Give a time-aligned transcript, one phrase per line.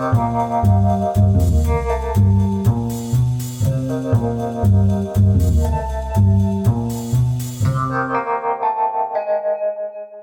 [0.00, 0.06] 大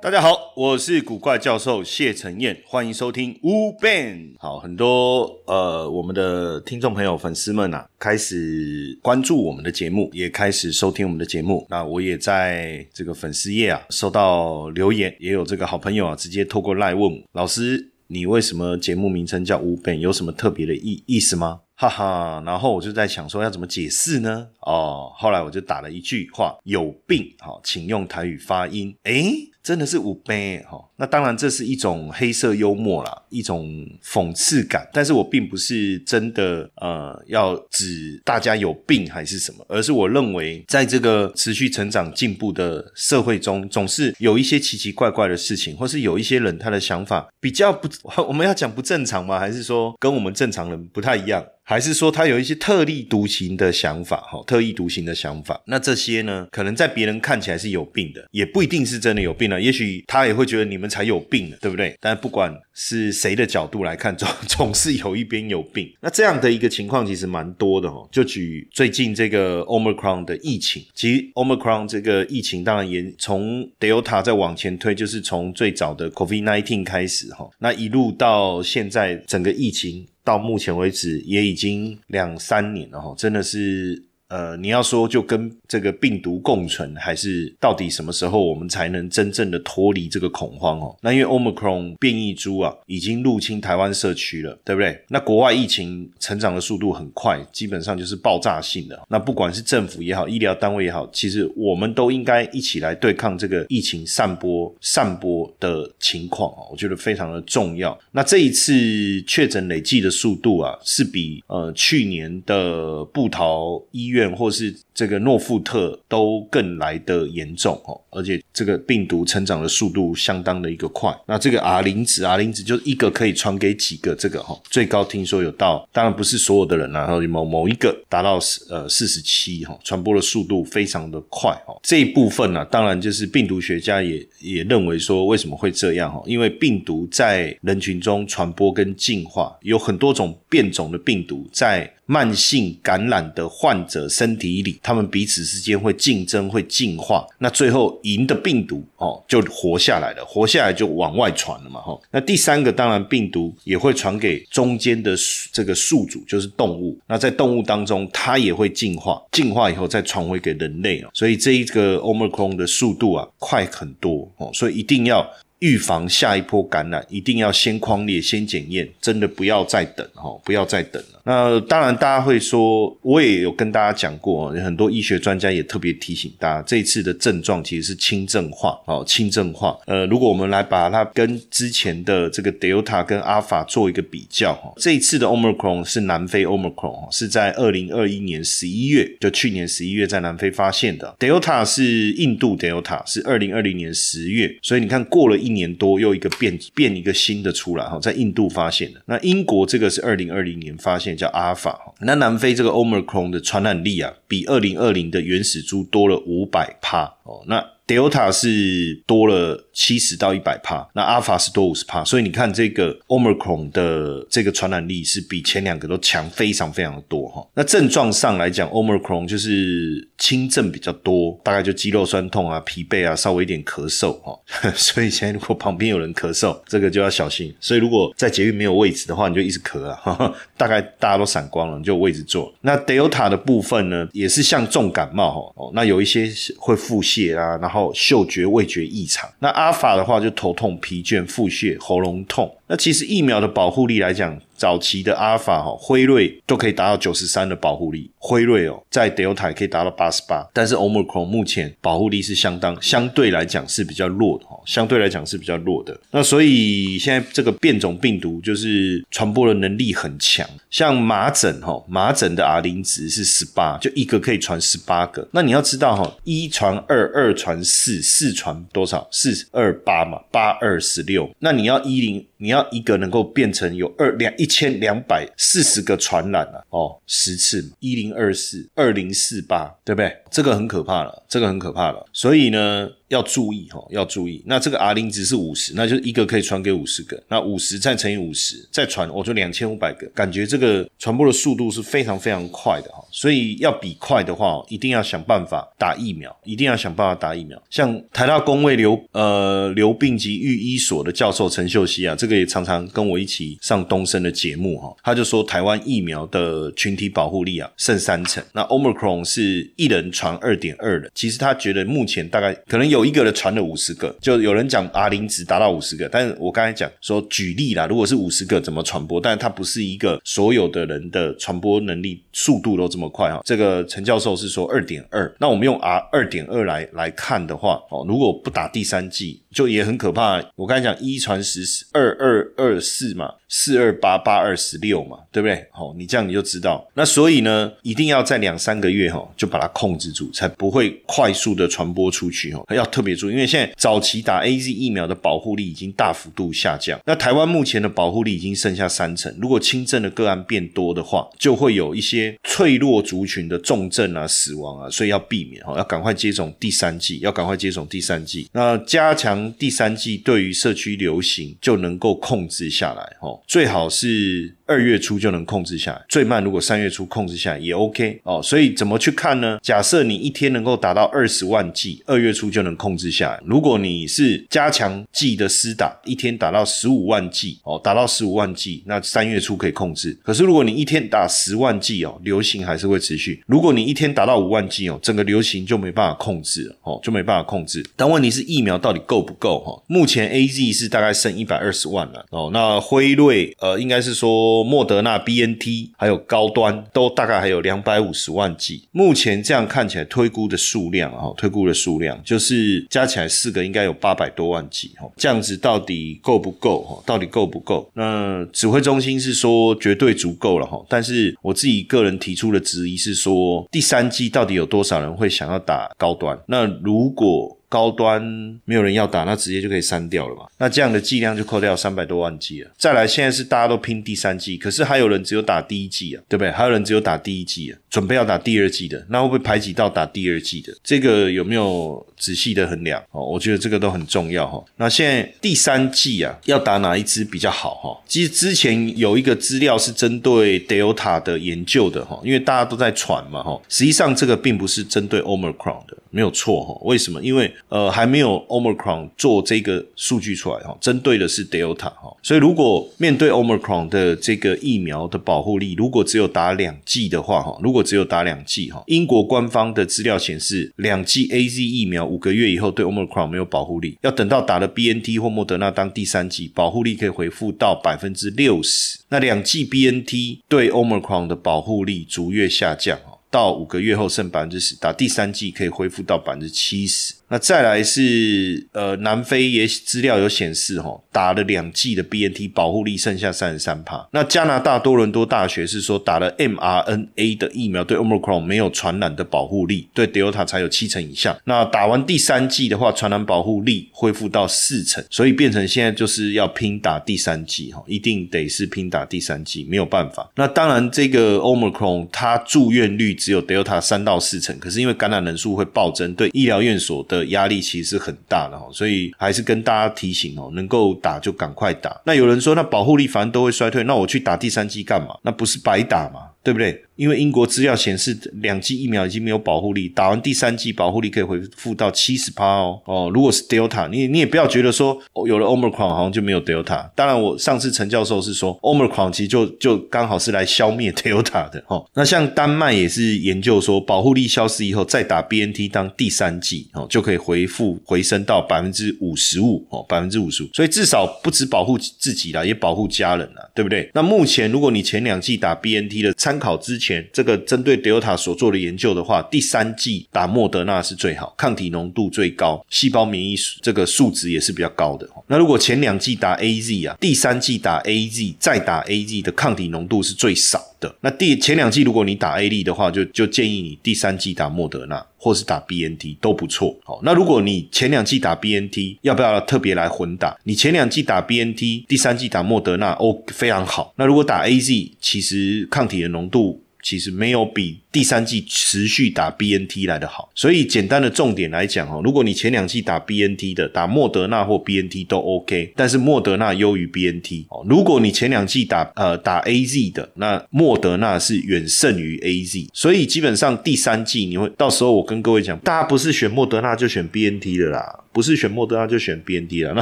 [0.09, 4.33] 家好，我是古怪教授谢承彦，欢迎收听乌 Ben。
[4.39, 11.67] 好，很多呃我们的听众朋友、粉丝们啊，开始关注我们的节目，也开始收听我们的节目。
[11.69, 21.61] 那我也在这个粉丝页啊收到留言，也有这个好朋友啊直接透过赖问老师，你为什么节目名称叫五本有什么特别的意意思吗？
[21.75, 24.47] 哈哈，然后我就在想说要怎么解释呢？
[24.61, 28.95] 哦，后来我就打了一句话：有病，好，请用台语发音。
[29.03, 30.86] 诶，真的是五杯哈。
[30.97, 34.87] 那当然这是一种黑色幽默啦，一种讽刺感。
[34.91, 47.87] 但是我并不是真的呃要指大家有病还是什么，而是我认为在这个持续成长进步的社会中，总是有一些奇奇怪怪的事情，或是有一些人他的想法比较不，
[48.27, 49.39] 我们要讲不正常吗？
[49.39, 51.45] 还是说跟我们正常人不太一样？
[51.69, 55.61] 还是说他有一些特立独行的想法，哈，特立独行的想法。
[55.65, 59.59] 那这些呢，可能在别人看起来是有病的，也不一定是真的有病了。
[59.59, 61.95] 也许他也会觉得你们才有病呢，对不对？
[61.99, 65.91] 但不管是谁的角度来看，总 总是有一边有病。
[66.01, 68.07] 那这样的一个情况其实蛮多的，哈。
[68.11, 77.49] 就举最近这个 Omicron 的疫情，其实 Omicron 这个疫情当然也从 Delta 再往前推，就是从最早的 COVID-19 开始，哈。
[77.59, 80.07] 那一路到现在，整个疫情。
[80.27, 90.93] 到目前为止也已经两三年了哈，真的是呃，你要说就跟这个病毒共存，还是到底什么时候我们才能真正的脱离这个恐慌哦？
[91.01, 95.01] 那因为 Omicron 变异株啊，已经入侵台湾社区了，对不对？
[95.07, 99.01] 那国外疫情成长的速度很快，基本上就是爆炸性的。
[99.07, 107.97] 那不管是政府也好，医疗单位也好，其实我们都应该一起来对抗这个疫情散播散播的情况啊，我觉得非常的重要。
[108.11, 108.73] 那这一次
[109.21, 114.16] 确诊累计的速度啊，是比呃去年的布桃医院。
[114.17, 121.15] 院或是这个诺富特都更来的严重哦，而且这个病毒成长的速度相当的一个快。
[121.27, 131.79] 那这个 R 零值，R 零值就是一个可以传给几个这个哈，最高听说有到，当然不是所有的人啊，然后某某一个达到四呃四十七哈，传播的速度非常的快哦。
[131.83, 141.93] 这一部分呢，当然就是病毒学家也也认为说为什么会这样哈，因为病毒在人群中传播跟进化，有很多种变种的病毒在。
[142.07, 147.27] 慢性感染的患者身体里，他们彼此之间会竞争，会进化。
[147.37, 151.95] 那最后赢的病毒哦，就活下来了，活下来就往外传了嘛，哈。
[152.09, 155.15] 那第三个，当然病毒也会传给中间的
[155.51, 156.97] 这个宿主，就是动物。
[157.07, 161.11] 那在动物当中，它也会进化，进化以后再传回给人类啊。
[161.13, 164.49] 所以这一个 Omicron 的速度啊，快很多哦。
[164.53, 165.29] 所以一定要。
[165.59, 171.16] 预防下一波感染，一定要先框列、先检验，真的不要再等哈，不要再等了。
[171.27, 179.77] 那当然，大家会说，我也有跟大家讲过，很多医学专家也特别提醒大家，这一次的症状其实是轻症化哦，轻症化。
[179.85, 191.15] 呃，如果我们来把它跟之前的这个 Delta 跟 Alpha 做一个比较哈，这一次的 Omicron 是南非 Omicron，是在二零二一年十一月，就去年十一月在南非发现的。
[191.17, 195.37] Delta 是印度 Delta，是二零二零年十月，所以你看过了。
[195.47, 199.01] 一年多又一个变变一个新的出来哈，在印度发现的。
[199.05, 201.93] 那英国这个是二零二零年发现叫阿尔法。
[201.99, 207.43] 那南非这个 Omicron 的传染力啊，比二零二零的原始株多了五百帕哦。
[207.47, 217.47] 那 Delta 是多了七十到一百帕，那 Alpha 是多五十帕，所以你看这个 Omicron 的这个传染力是比前两个都强非常非常的多哈。
[217.53, 224.37] 那症状上来讲，Omicron 就是轻症比较多，大概就肌肉酸痛啊、疲惫啊，稍微一点咳嗽哈。
[224.75, 227.55] 所以现在如果旁边有人咳嗽，这个就要小心。
[227.61, 232.53] 所以如果在捷运没有位置的话，你就一直咳啊， 大概大家都散光了，你就有位置坐。
[232.59, 237.91] 那 Delta 的部分呢，也是像重感冒，哦，那有一些会腹泻啊，然后。
[238.07, 239.29] 嗅觉、味觉异常。
[239.39, 242.49] 那阿法的话，就头痛、疲倦、腹泻、喉咙痛。
[242.67, 255.97] 那其实疫苗的保护力来讲，早期的阿尔法哈辉瑞都可以达到九十三的保护力，辉瑞哦在 Delta 可以达到八十八，但是 Omicron 目前保护力是相当相对来讲是比较弱的哈，相对来讲是比较弱的。
[256.11, 265.27] 那所以现在这个变种病毒就是传播的能力很强，像麻疹哈，麻疹的 R 零值是十八，就一个可以传十八个。
[265.31, 269.07] 那你要知道哈，一传二，二传四，四传多少？
[269.11, 271.29] 四二八嘛，八二十六。
[271.39, 272.67] 那你要一零，你要。
[272.77, 280.15] 一个能够变成有二两一千两百四十个传染了哦，十次一零二四二零四八，对不对？
[280.29, 282.05] 这个很可怕了，这个很可怕了。
[282.13, 284.41] 所以呢，要注意哈，要注意。
[284.45, 293.03] 那这个 R 零值是五十，那就是一个可以传给五十个，那五十再乘以五十，再传我就两千五百个，感觉这个传播的速度是非常非常快的哈。
[293.11, 297.61] 所以要比快的话，一定要想办法打疫苗，一定要想办法打疫苗。
[297.69, 329.41] 像台大公卫流呃流病及预医所的教授陈秀熙啊，这个也常常跟我一起上东升的节目哈，他就说台湾疫苗的群体保护力啊剩三成，那 Omicron 是一人传二点二人，其实他觉得目前大概可能有有一个人传了五十个，就有人讲 R 零值达到五十个，但是我刚才讲说举例啦，如果是五十个怎么传播，但是它不是一个所有的人的传播能力速度都这么快哈，这个陈教授是说二点二，那我们用 R 二点二来来看的话哦，如果不打第三剂。
[329.57, 330.39] 就也很可怕。
[330.55, 335.65] 我刚才讲一传十，二二二四嘛，四二八八二十六嘛，对不对？
[335.71, 336.87] 好，你这样你就知道。
[336.93, 342.63] 那所以呢，一定要在两三个月哈，就把它控制住，才不会快速的传播出去哦。
[342.69, 346.99] 要特别注意，因为现在早期打 A Z 疫苗的保护力已经大幅度下降。
[347.05, 349.33] 那台湾目前的保护力已经剩下三成。
[349.41, 358.49] 如果轻症的个案变多的话，就会有一些脆弱族群的重症啊、死亡啊，所以要避免哈，要赶快接种第三剂，要赶快接种第三剂。
[358.51, 359.53] 那加强。
[359.59, 364.56] 第三季对于社区流行就能够控制下来，哦，最好是。
[364.67, 368.41] 二月初就能控制下来，最慢如果三月初控制下来也 OK 哦。
[368.43, 369.57] 所以怎么去看呢？
[369.63, 373.39] 假设你一天能够达到二十万剂，二月初就能控制下来。
[373.45, 380.17] 如果你是加强剂的施打，一天达到十五万剂哦，达到十五万剂，那三月初可以控制。
[380.21, 383.41] 可是如果你一天打十万剂哦，流行还是会持续。
[383.47, 387.85] 如果你一天达到五万剂哦，整个流行就没办法控制了哦，就没办法控制。
[387.95, 389.81] 但问题是疫苗到底够不够哈？
[389.87, 394.56] 目前 A Z 是大概剩一百二十万了哦，那辉瑞呃应该是说。
[394.63, 407.03] 莫德纳、B N T 还有高端都大概还有两百五十万剂，目前这样看起来推估的数量啊，推估的数量就是加起来四个应该有八百多万剂哈，这样子到底够不够哈？
[407.05, 407.89] 到底够不够？
[407.93, 416.37] 那指挥中心是说绝对足够了哈，但是我自己个人提出的质疑是说，第三季到底有多少人会想要打高端？
[416.47, 418.21] 那如果高端
[418.65, 420.47] 没有人要打，那直接就可以删掉了嘛？
[420.57, 422.71] 那这样的剂量就扣掉三百多万剂了。
[422.77, 426.51] 再来，现在是大家都拼第三剂，可是还有人只有打第一剂啊，对不对？
[426.51, 430.73] 还有人只有打第一剂啊，准备要打第二剂的，那会不会排挤到打第二剂的？
[430.83, 433.01] 这个有没有仔细的衡量？
[433.11, 434.63] 哦，我觉得这个都很重要哈。
[434.75, 438.03] 那现在第三剂啊，要打哪一支比较好哈？
[438.07, 446.77] 其实之前有一个资料是针对 Delta 的研究的哈，因为大家都在传嘛哈，实际上这个并不是针对 Omicron 的，没有错哈。
[446.83, 447.21] 为什么？
[447.21, 468.99] 因为呃，还没有 Omicron 做这个数据出来哈，针对的是 Delta 哈，所以如果面对 Omicron 的这个疫苗的保护力，如果只有打两剂的话哈，如果只有打两剂哈，英国官方的资料显示，两剂 A Z 疫苗五个月以后对 Omicron 没有保护力，要等到打了 B N T 或莫德纳当第三剂，保护力可以恢复到百分之六十。
[469.09, 477.13] 那两剂 B N T 对 Omicron 的保护力逐月下降到五个月后剩百分之十，打第三剂可以恢复到百分之七十。
[477.29, 484.07] 那再来是呃，南非也资料有显示哈，打了两剂的 B N T 保护力剩下三十三帕。
[484.13, 491.37] 那加拿大多伦多大学是说打了 m R N A 的疫苗对 Omicron 没有传染的保护力，对 Delta 才有七成以下。
[491.43, 500.31] 那打完第三剂的话，传染保护力恢复到四成，所以变成现在就是要拼打第三剂哈，一定得是拼打第三剂，没有办法。
[500.35, 507.16] 那当然这个 Omicron 它住院率只有 Delta 三到四成，可是因为感染人数会暴增，对医疗院所的。
[507.17, 511.99] 的压力其实是很大的哈，所以还是跟大家提醒哦，能够打就赶快打。
[512.05, 515.17] 那有人说，那保护力反正都会衰退，那我去打第三剂干嘛？
[515.23, 516.31] 那不是白打嘛？
[516.43, 516.83] 对不对？
[516.97, 522.81] 因为英国资料显示，两剂疫苗已经没有保护力，打完第三剂保护力可以恢复到七十趴哦。
[522.85, 526.89] 哦，如果是 Delta，你你也不要觉得说有了 Omicron 好像就没有 Delta。
[526.95, 531.85] 当然，我上次陈教授是说 Omicron 其实就就刚好是来消灭 Delta 的哦。
[531.93, 540.49] 那像丹麦也是研究说，保护力消失以后再打 BNT 当第三剂哦，就可以恢复回升到百分之五十五哦，百分之五十五。
[540.51, 543.87] 所以至少不止保护自己啦，也保护家人啦，对不对？
[543.93, 546.86] 那目前如果你前两剂打 BNT 的参考之前。
[546.87, 555.07] 前这个针对 Delta 所做的研究的话，第三剂打莫德纳是最好，抗体浓度最高，细胞免疫这个数值也是比较高的。
[555.27, 560.95] 那如果前两剂打 A Z 啊，第三剂打 A Z 再打 A Z 的抗体浓度是最少的。
[561.01, 565.05] 那第前两剂如果你打 A 利的话，就就建议你第三剂打莫德纳。
[565.19, 570.37] 或是打 B N T 都不错，好，那如果你前两季打 B N T，要不要特别来混打？
[570.43, 573.91] 你前两季打 B N T，第三季打莫德纳，哦，非常好。
[573.97, 577.81] 那如果打 A Z，其实抗体的浓度其实没有比。
[577.97, 580.29] 第三季持续打 B N T 来的好。
[580.35, 587.65] 所以简单的重点来讲哦，如果你前两季打 B N T 的，打莫德纳或 B N T 都 OK，但是莫德纳优于 B N T 哦。
[587.67, 592.67] 如果你前两季打呃打 A Z 的，那莫德纳是远胜于 A Z。
[592.71, 598.03] 所以基本上第三季你会到时候我跟各位讲，大家不是选莫德纳就选 B N T 的啦。
[598.13, 599.81] 不是选莫德纳就选 B N D 了，那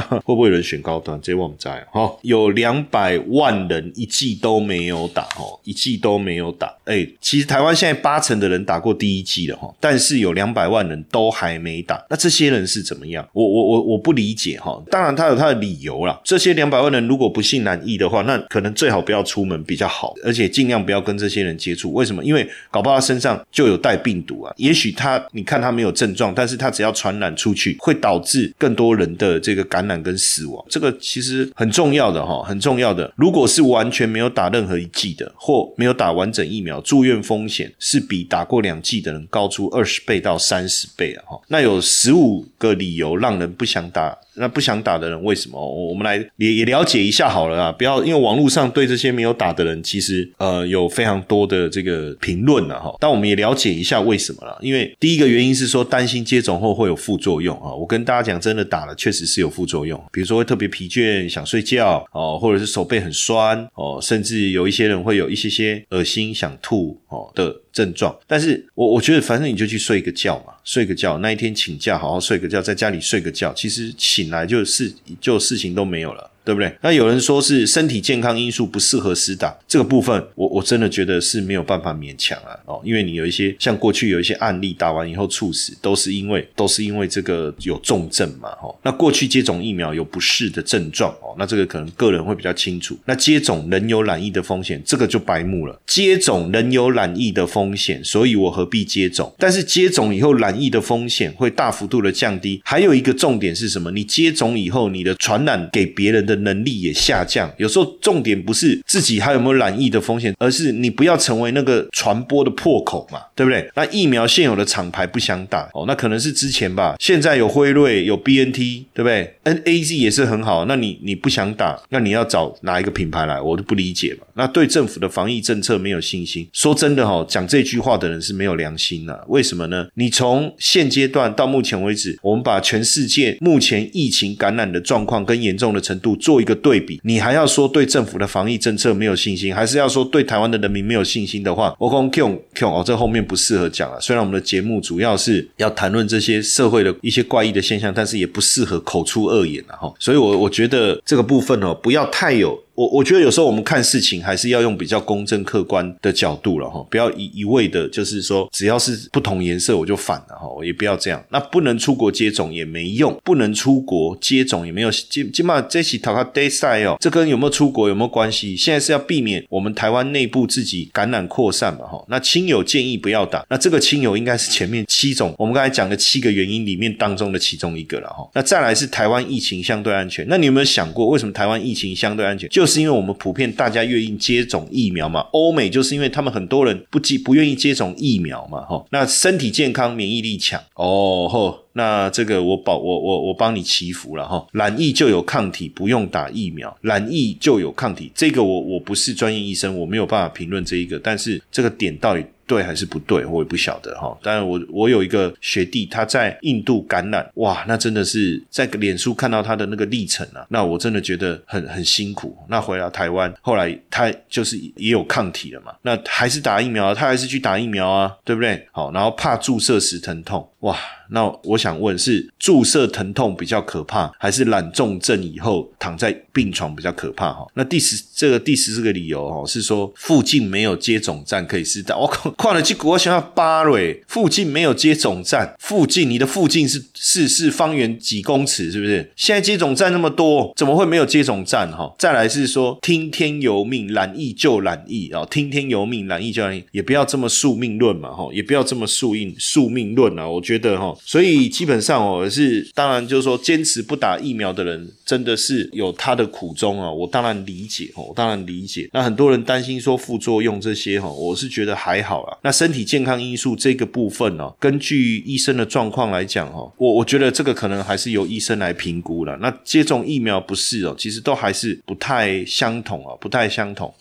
[0.00, 1.18] 会不会有人选高端？
[1.22, 6.70] 这我们在哈，有两百万人一季都没有打哦，一季都没有打。
[6.84, 12.00] 哎，其实台湾现在八成的人打过第一剂了哈，但是有两百万人都还没打。
[12.08, 13.28] 那这些人是怎么样？
[13.32, 14.80] 我我我我不理解哈。
[14.92, 16.20] 当然他有他的理由啦。
[16.22, 21.92] 这些两百万人如果不信难易的话，那可能最好不要出门比较好，而且尽量不要跟这些人接触。
[21.94, 22.22] 为什么？
[22.22, 24.54] 因为搞不好他身上就有带病毒啊。
[24.56, 33.12] 也许他你看他没有症状，但是他只要传染出去，会导致更多人的这个感染跟死亡，这个其实很重要的哈，很重要的。
[33.16, 41.24] 如果是完全没有打任何一剂的，或没有打完整疫苗，住院风险是是比打过两季的人高出二十倍到三十倍啊！
[41.26, 44.18] 哈，那有十五个理由让人不想打。
[44.36, 45.58] 那不想打的人为什么？
[45.58, 47.72] 我们来也也了解一下好了啊！
[47.72, 52.94] 不要因为网络上对这些没有打的人，其实呃有非常多的这个评论了哈。
[53.00, 54.58] 但我们也了解一下为什么了。
[54.60, 57.72] 因为第一个原因是说担心接种后会有副作用啊。
[57.72, 67.54] 我跟大家讲，真的打了确实是有副作用，比如说会特别疲倦、想睡觉哦，或者是手背很酸哦，甚至有一些人会有一些些恶心、想吐哦的。
[67.76, 76.30] 症状，但是我我觉得反正你就去睡个觉嘛，睡个觉，那一天请假好好睡个觉，在家里睡个觉，其实醒来就是就事情都没有了。
[76.46, 76.72] 对不对？
[76.80, 88.72] 那有人说是身体健康因素不适合施打这个部分，我我真的觉得是没有办法勉强啊哦，因为你有一些像过去有一些案例打完以后猝死，都是因为都是因为这个有重症嘛哦。
[88.84, 92.96] 那过去接种疫苗有不适的症状哦，那这个可能个人会比较清楚。
[93.06, 95.76] 那接种仍有染疫的风险，这个就白目了。
[95.84, 99.34] 接种仍有染疫的风险，所以我何必接种？
[99.36, 102.62] 但是接种以后染疫的风险会大幅度的降低。
[102.64, 103.90] 还有一个重点是什么？
[103.90, 106.35] 你接种以后，你的传染给别人的。
[106.42, 113.68] 能力也下降，有时候重点不是自己还有没有染疫的风险，而是你不要成为那个传播的破口嘛，对不对？
[113.74, 123.40] 那疫苗现有的厂牌不想打哦，那可能是之前吧，现在有辉瑞有 B N T，对不对？N A Z 也是很好，那你你不想打，那你要找哪一个品牌来？
[123.40, 124.26] 我都不理解嘛。
[124.34, 129.24] 那对政府的防疫政策没有信心，说真的哈，讲这句话的人是没有良心的。
[129.28, 129.86] 为什么呢？
[129.94, 144.00] 你从现阶段到目前为止，我们把全世界目前疫情感染的状况跟严重的程度做一个对比，你还要说对政府的防疫政策没有信心，还是要说对台湾的人民没有信心的话，我讲 Q Q 哦，这后面不适合讲了。
[144.00, 149.94] 虽然我们的节目主要是要谈论这些社会的一些怪异的现象，但是也不适合口出恶言了哈。
[150.00, 152.60] 所以，我我觉得这个部分哦，不要太有。
[152.76, 161.24] 我我觉得有时候我们看事情还是要用比较公正客观的角度了哈，不要一一味的，就是说只要是不同颜色我就反了哈，也不要这样。
[161.30, 164.90] 那不能出国接种也没用，不能出国接种也没有。
[164.90, 168.54] 今今嘛这起讨个 day side 哦，这跟有没有出国有没有关系？
[168.54, 172.04] 现在是要避免我们台湾内部自己感染扩散嘛哈。
[172.08, 178.28] 那亲友建议不要打，那这个亲友应该是前面七种我们刚才讲的七个原因里面当中的其中一个了哈。
[178.34, 182.46] 那再来是台湾疫情相对安全，那你有没有想过为什么台湾疫情相对安全？
[182.50, 202.24] 就就是因为我们普遍大家愿意接种疫苗嘛，欧美就是因为他们很多人不接不愿意接种疫苗嘛，哈，那身体健康、免疫力强，哦吼，那这个我保我我我帮你祈福了哈，染疫就有抗体，不用打疫苗，染疫就有抗体，这个我我不是专业医生，我没有办法评论这一个，但是这个点到底。
[202.46, 204.16] 对还是不对，我也不晓得哈。
[204.22, 212.36] 但我我有一个学弟，他在印度感染，哇，那真的是在脸书看到他的那个历程啊，那我真的觉得很很辛苦。
[212.48, 218.66] 那回到台湾，后来他就是也有抗体了嘛，那还是打疫苗，他还是去打疫苗啊，对不对？
[218.72, 220.76] 好，然后怕注射时疼痛，哇。
[221.08, 227.32] 那我想问，是注射疼痛比较可怕，还是染重症以后躺在病床比较可怕？
[227.32, 231.96] 哈，那第十这个第十四个理由哦，是说附近没有接种站可以施打。
[231.96, 239.12] 我靠，跨了去国想要巴瑞附近没有接种站，附近你的附近是是是方圆几公尺，是不是？
[239.14, 241.70] 现在接种站那么多，怎么会没有接种站？
[241.70, 250.96] 哈，再来是说听天由命，染疫就染疫啊，听天由命，染疫就染疫，也不要这么宿命论嘛，哈，也不要这么宿命宿命论啊，我觉得哈。
[251.04, 256.90] 所以基本上哦，是当然就是说，坚持不打疫苗的人真的是有他的苦衷啊。
[256.90, 258.88] 我当然理解哦，我当然理解。
[258.92, 262.38] 那很多人担心说副作用这些哈，我是觉得还好啦。
[262.42, 269.36] 那身体健康因素这个部分呢，根据医生的状况来讲哈，我我觉得这个可能还是由医生来评估了。
[269.40, 273.92] 那接种疫苗不是哦，其实都还是不太相同啊，不太相同。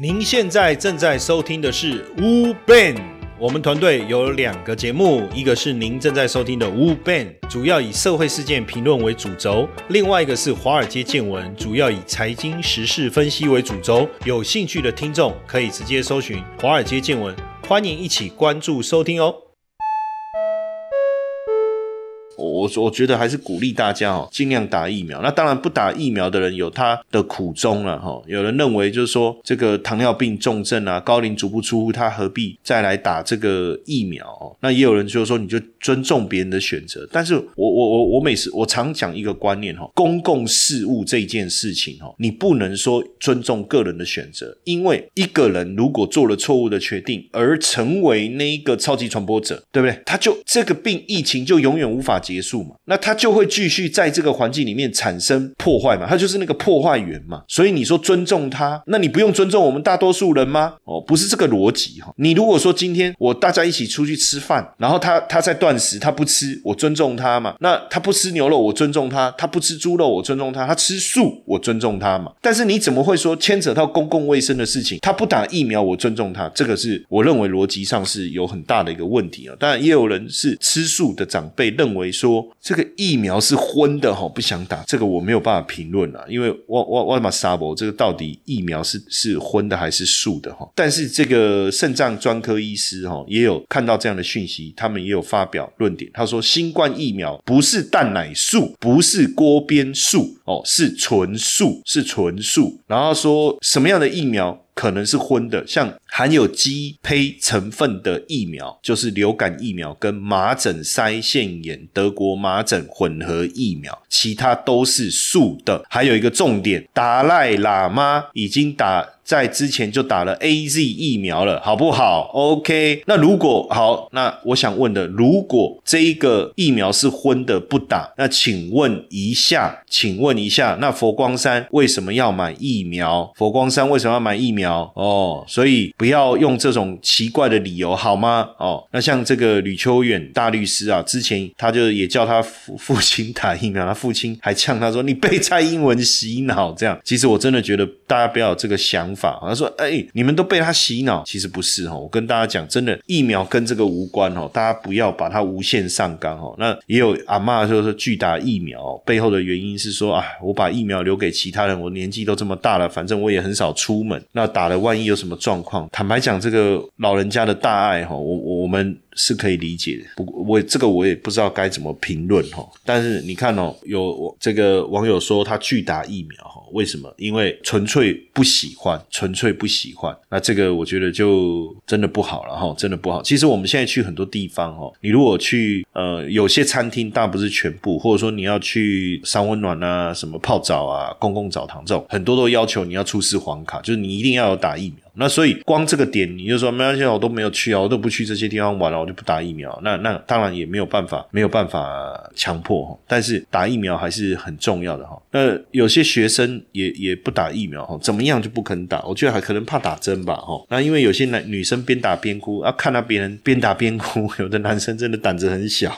[0.00, 2.96] 您现在正在收听的是乌 Ben，
[3.42, 14.08] 我们团队有两个节目，一个是您正在收听的 Wu Ban，主要以社会事件评论为主轴；另外一个是华尔街见闻，主要以财经时事分析为主轴。
[14.24, 17.34] 有兴趣的听众可以直接搜寻华尔街见闻，
[17.66, 19.34] 欢迎一起关注收听哦。
[22.42, 25.22] 我我觉得还是鼓励大家哦，尽量打疫苗。
[25.22, 28.20] 那当然不打疫苗的人有他的苦衷了哈。
[28.26, 34.56] 有人认为就是说这个糖尿病重症啊，高龄足不出户，他何必再来打这个疫苗？
[34.60, 37.08] 那也有人就是说你就尊重别人的选择。
[37.12, 50.02] 但是我我我我每次我常讲一个观念哈，公共事务这件事情哈，你不能说尊重个人的选择，因为一个人如果做了错误的决定而成为那一个超级传播者，对不对？
[50.04, 52.31] 他就这个病疫情就永远无法解。
[52.32, 57.42] 结束嘛，那他就会继续在这个环境里面产生破坏嘛，他就是那个破坏源嘛。
[57.46, 60.74] 所以你说尊重他，那你不用尊重我们大多数人吗？
[60.84, 62.10] 哦，不是这个逻辑哈。
[62.16, 67.54] 你如果说今天我大家一起出去吃饭，然后他他在断食，他不吃，我尊重他嘛。
[67.60, 72.32] 那他不吃牛肉，我尊重他；他不吃猪肉，我尊重他；他吃素，我尊重他嘛。
[72.40, 76.48] 但是你怎么会说牵扯到公共卫生的事情，他不打疫苗，我尊重他？
[76.54, 79.54] 这个是我认为逻辑上是有很大的一个问题啊。
[79.58, 82.10] 当然，也有人是吃素的长辈认为。
[82.22, 90.68] 说这个疫苗是荤的哈，不想打，这个我没有办法评论了，因为我我我马沙博这个到底疫苗是是荤的还是素的哈？
[90.76, 104.64] 但是这个肾脏专科医师哈也有看到这样的讯息，他们也有发表论点，他说新冠疫苗不是蛋奶素，不是锅边素哦，是纯素，是纯素，然后说什么样的疫苗？
[104.74, 115.84] 可能是荤的，像含有鸡胚成分的疫苗，就是流感疫苗跟麻疹腮腺炎德国麻疹混合疫苗，其他都是素的。
[115.88, 119.08] 还有一个重点，达赖喇嘛已经打。
[119.24, 133.32] 在之前就打了 A Z 疫苗了，好不好？OK，那如果好，那我想问的，如果这一个疫苗是荤的不打，那请问一下，请问一下，那佛光山为什么要买疫苗？
[133.36, 134.61] 佛光山为什么要买疫苗？
[134.64, 138.48] 哦，所以不要用这种奇怪的理由好吗？
[138.58, 146.98] 哦，那像这个吕秋远大律师啊，之前他就也叫他父父亲打疫苗，他父亲还呛他说你被蔡英文洗脑这样。
[147.04, 149.12] 其实我真的觉得大家不要有这个想。
[149.14, 151.94] 法，他说：“哎，你们都被他洗脑，其实不是哈。
[151.94, 156.54] 我跟大家讲，真的疫苗跟这个无关哦，大家不要把它无限上纲哦。
[156.58, 165.88] 那也有阿妈说说拒打疫苗背后的原因是说啊，我把疫苗留给其他人，我年纪都这么大了，反正我也很少出门，那打了万一有什么状况？
[165.90, 172.66] 坦白讲，这个老人家的大爱哈，我我们。”是可以理解的，不过我这个我也不知道该怎么评论哈。
[172.84, 177.12] 但是你看哦，有这个网友说他拒打疫苗哈，为什么？
[177.18, 180.16] 因为纯粹不喜欢，纯粹不喜欢。
[180.30, 183.22] 那这个我觉得就真的不好了哈，真的不好。
[183.22, 194.98] 其实我们现在去很多地方哈，你如果去呃有些餐厅，但不是全部，或者说你要去三温暖啊、什么泡澡啊、公共澡堂这种，很多都要求你要出示黄卡，就是你一定要有打疫苗。
[195.14, 199.78] 那所以光这个点，你就说没关系，我都没有去啊，我都不去这些地方玩了，我就不打疫苗。
[199.84, 202.98] 那那当然也没有办法，没有办法强迫哈。
[203.06, 205.20] 但是打疫苗还是很重要的哈。
[205.30, 209.02] 那有些学生也也不打疫苗哈，怎么样就不肯打？
[209.02, 210.64] 我觉得还可能怕打针吧哈。
[210.70, 215.90] 那因为有些男女生边打边哭啊，看到别人边打边哭，有的男生真的胆子很小，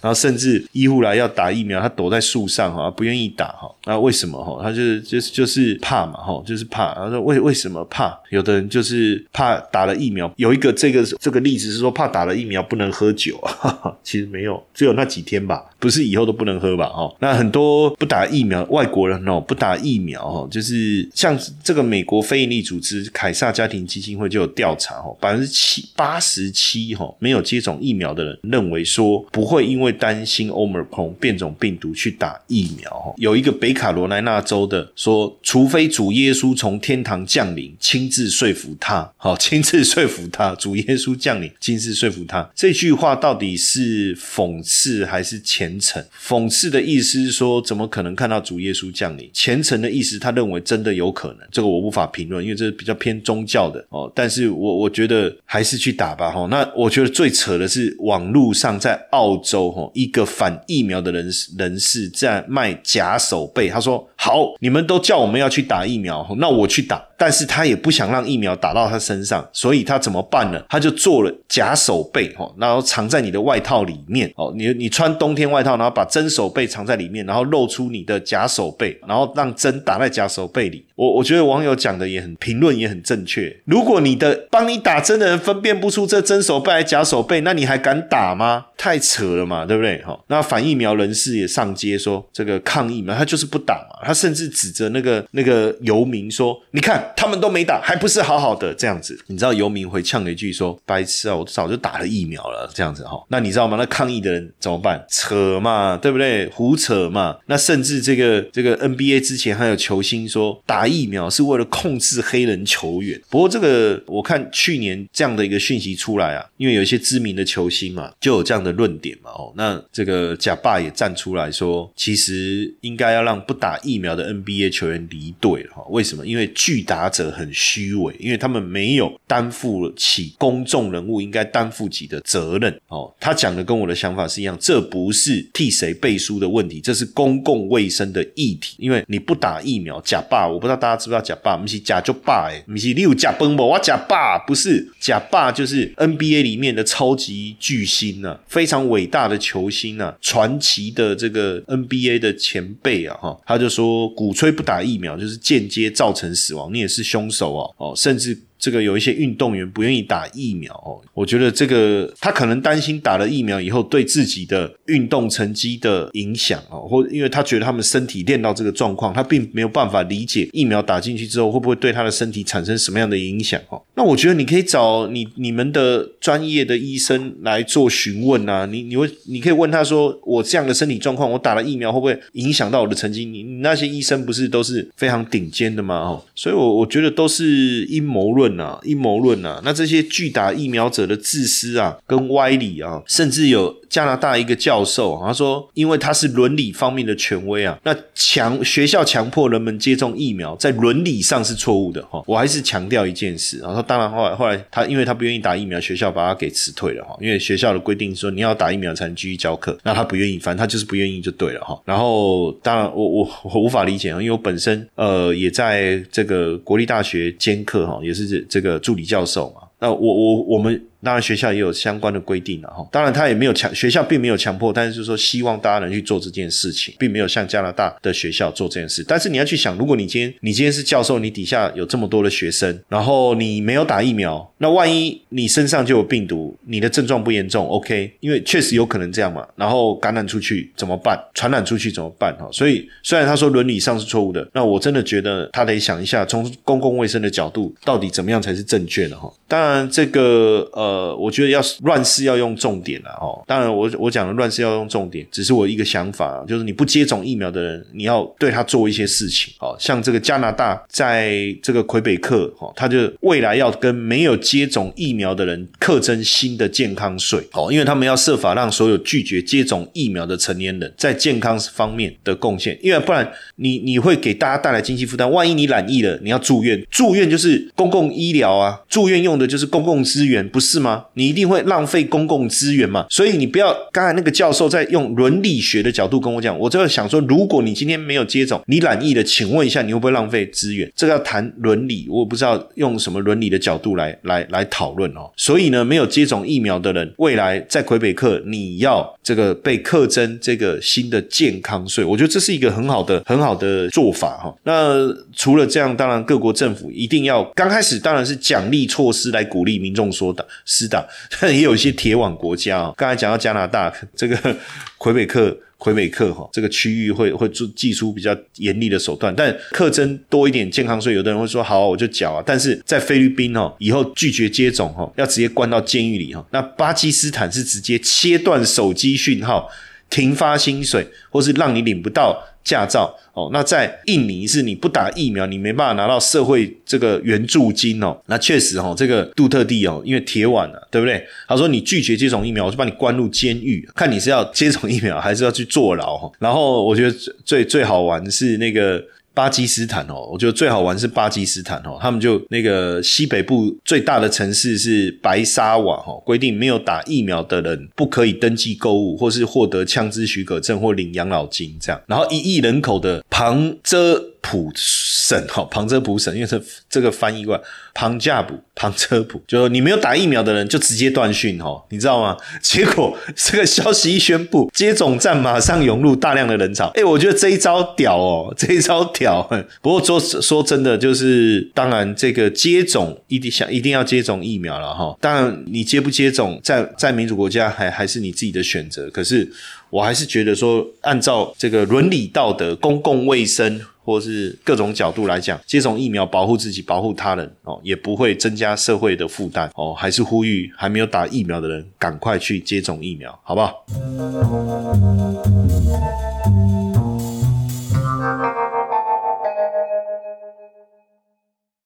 [0.00, 3.72] 然后甚至医护来要打疫苗，他躲在树上哈，不愿意打哈。
[3.84, 4.60] 那为什么哈？
[4.60, 6.92] 他就是就是就是怕嘛哈，就是怕。
[6.94, 8.18] 他说为为什么怕？
[8.30, 8.39] 有。
[8.40, 16.88] 有的人就是怕打了疫苗，有一个这个这个例子是说怕打了疫苗不能喝酒啊， 其实没有，只有那几天吧，不是以后都不能喝吧？
[16.88, 38.29] 哈，那很多不打疫苗外国人哦，不打疫苗哦，就是像这个美国非营利组织凯撒家庭基金会就有调查哦，百分之七八十七哈没有接种疫苗的人认为说不会因为担心欧美空变种病毒去打疫苗哈，有一个北卡罗来纳州的说，除非主耶稣从天堂降临亲自。
[38.30, 42.48] 说服他，好，亲自说服他，主耶稣降临，亲自说服他。
[42.54, 46.02] 这句话到底是讽刺还是虔诚？
[46.24, 49.28] 讽刺的意思是说，怎么可能看到主耶稣降临？
[49.34, 51.38] 虔诚的意思，他认为真的有可能。
[51.50, 54.10] 这个我无法评论，因为这是比较偏宗教的哦。
[54.14, 56.46] 但是我我觉得还是去打吧，哈。
[56.50, 64.08] 那我觉得最扯的是，网络上在澳洲，哈，一个反疫苗的人人士在卖假手背，他说。
[64.22, 67.02] 好，你们都叫我们要去打疫苗，那我去打。
[67.16, 70.62] 但是他也不想让疫苗打到他身上，所以他怎么办呢？
[70.68, 80.84] 他就做了假手背，哦，然后藏在你的外套里面，哦，你你穿冬天外套，然后把真手背藏在里面，然后露出你的假手背，然后让针打在假手背里。
[80.94, 83.54] 我我觉得网友讲的也很评论也很正确。
[83.64, 88.66] 如果你的帮你打针的人分辨不出这真手背还是假手背，那你还敢打吗？
[88.80, 90.00] 太扯了嘛，对不对？
[90.02, 97.12] 哈，那反疫苗人士也上街说这个抗疫嘛，他就是不打嘛，他甚至指着那个那个游民说，你看。
[97.20, 99.18] 他们都没打，还不是好好的这样子？
[99.26, 103.76] 你知道游民回呛了一句说：“白痴啊，我早就打了疫苗了。”这样子哈，那你知道吗？
[103.78, 105.04] 那抗议的人怎么办？
[105.10, 106.48] 扯嘛，对不对？
[106.48, 107.36] 胡扯嘛。
[107.44, 113.20] 那甚至这个这个 NBA 之前还有球星说打疫苗是为了控制黑人球员。
[113.28, 119.30] 不过这个我看去年这样的一个讯息出来啊，因为有一些知名的球星嘛，就有这样的论点嘛。
[119.30, 125.84] 哦，那这个假爸也站出来说，其实应该要让不打疫苗的 NBA 球员离队了哈。
[125.88, 126.26] 为什么？
[126.26, 126.80] 因为拒。
[126.90, 132.80] 打者很虚伪，因为他们没有担负起公众人物应该担负起的责任。
[132.88, 138.74] 哦，他讲的跟我的想法是一样，这不是替谁背书的问题，这是公共卫生的议题。
[138.78, 143.64] 因为你不打疫苗，假爸，我不知道大家知不知道假爸，不是假就爸，哎，不是你有假崩不？
[143.64, 156.90] 我假爸不是假爸，就是 NBA 里面的超级巨星啊，非常伟大的球星啊，传奇的这个 NBA 的前辈啊，哈，他就说鼓吹不打疫苗就是间接造成死亡，你也。
[156.90, 158.36] 是凶手啊，哦，甚至。
[158.60, 173.80] 这个有一些运动员不愿意打疫苗哦，我觉得这个他可能担心打了疫苗以后对自己的运动成绩的影响哦，或因为他觉得他们身体练到这个状况，他并没有办法理解疫苗打进去之后会不会对他的身体产生什么样的影响哦。
[173.94, 183.24] 那我觉得你可以找你你们的专业的医生来做询问啊，你你会你可以问他说，我这样的身体状况，我打了疫苗会不会影响到我的成绩？
[183.24, 185.96] 你那些医生不是都是非常顶尖的吗？
[185.96, 188.49] 哦，所以我我觉得都是阴谋论。
[188.58, 202.22] 啊阴谋论啊，那这些拒打疫苗者的自私啊，跟歪理啊，甚至有加拿大一个教授，他说，因为他是伦理方面的权威啊，那强学校强迫人们接种疫苗，在伦理上是错误的哈。
[202.26, 211.80] 我还是强调一件事，然后当然后来后来他因为他不愿意打疫苗，学校把他给辞退了哈，因为学校的规定说你要打疫苗才能继续教课，那他不愿意，反正他就是不愿意就对了哈。
[211.84, 218.60] 然后当然我我我无法理解啊，因为我本身呃也在这个国立大学兼课哈，也是这。
[218.60, 220.86] 个助理教授嘛，那我我我们。
[221.02, 222.86] 当然，学校也有相关的规定了哈。
[222.92, 229.02] 当然，他也没有强，学校并没有强迫，但是就是说，希望大家能去做这件事情，并没有像加拿大的学校做这件事。
[229.08, 238.12] 但是你要去想，如果你今天你今天是教授，你底下有这么多的学生，然后你没有打疫苗，那万一你身上就有病毒，你的症状不严重，OK？
[238.20, 239.46] 因为确实有可能这样嘛。
[239.56, 241.18] 然后感染出去怎么办？
[241.32, 242.36] 传染出去怎么办？
[242.36, 249.32] 哈，所以虽然他说伦理上是错误的，那我真的觉得他得想一下，从公共卫生的角度，到底怎么样才是正确的哈。
[249.48, 250.89] 当然，这个呃。
[250.90, 253.40] 呃，我觉得要乱世要用重点了哦。
[253.46, 259.54] 当然，我我讲的乱世要用重点，只是我一个想法，就是你不接种疫苗的人，你要对他做一些事情。
[259.60, 267.38] 哦，像这个加拿大在这个魁北克，哦，他就未来要跟没有接种疫苗的人课征新的健康税。
[267.52, 275.30] 哦，因为他们要设法让所有拒绝接种疫苗的成年人在健康方面的贡献，因为不然你你会给大家带来经济负担。
[275.30, 280.79] 万一你染疫了，你要住院，住院就是公共医疗啊，住院用的就是公共资源，不是。
[280.80, 281.04] 吗？
[281.14, 283.06] 你一定会浪费公共资源嘛？
[283.10, 290.90] 所以你不要刚才那个教授在用伦理学的角度跟我讲，我就在想说，如果你今天没有接种，你染疫了，请问一下，你会不会浪费资源？
[290.96, 295.30] 这个要谈伦理，我不知道用什么伦理的角度来来来讨论哦。
[295.36, 304.54] 所以呢，没有接种疫苗的人，未来在魁北克你要这个被课征这个新的健康税，我觉得这是一个很好的很好的做法哈。
[304.64, 304.94] 那
[305.36, 310.46] 除了这样，当然各国政府一定要刚开始当然是奖励措施来鼓励民众说的。
[310.72, 311.08] 是的，
[311.42, 312.94] 也有一些铁网国家哦。
[312.96, 314.56] 刚才讲到加拿大这个
[314.98, 322.42] 魁北克，魁北克哈这个区域会会做寄出比较严厉的手段，但课征多一点健康税，有的人会说好，我就缴啊。
[322.46, 326.46] 但是在菲律宾哦，以后拒绝接种哈，要直接关到监狱里哈。
[326.52, 329.68] 那巴基斯坦是直接切断手机讯号，
[330.10, 332.46] 停发薪水，或是让你领不到。
[332.62, 338.14] 驾照哦，那在印尼是你不打疫苗，你没办法拿到社会这个援助金哦。
[338.26, 341.26] 那确实哦，这个杜特地哦，因为铁腕了，对不对？
[341.48, 346.30] 他说你拒绝接种疫苗，我就把你关入监狱，看你是要接种疫苗还是要去坐牢哈。
[346.38, 349.02] 然后我觉得最最好玩的是那个。
[349.32, 362.00] 巴基斯坦哦，我觉得最好玩是巴基斯坦哦，他们就那个西北部最大的城市是白沙瓦哦，规定没有打疫苗的人不可以登记购物，或是获得枪支许可证或领养老金这样。
[362.06, 363.24] 然后一亿人口的。
[363.40, 367.62] 旁遮普省，哈，旁遮普省，因为这这个翻译过来，
[367.94, 372.36] 旁加普，旁遮普，就你没有打疫苗的人就直接断讯，哈，你知道吗？
[372.60, 379.42] 结果 这个消息一宣布，接种站马上涌入大量的人潮，哎，我觉得这一招屌哦，这一招屌。
[379.80, 385.16] 不过说说真的，就是当然这个接种一定想一定要接种疫苗了，哈。
[385.18, 389.50] 当然你接不接种，在在民主国家还还是你自己的选择，可是。
[389.90, 399.92] 我还是觉得说，按照这个伦理道德、公共卫生或是各种角度来讲，接种疫苗保护自己、保护他人哦，也不会增加社会的负担哦。
[399.92, 403.84] 还是呼吁还没有打疫苗的人，赶快去接种疫苗，好不好？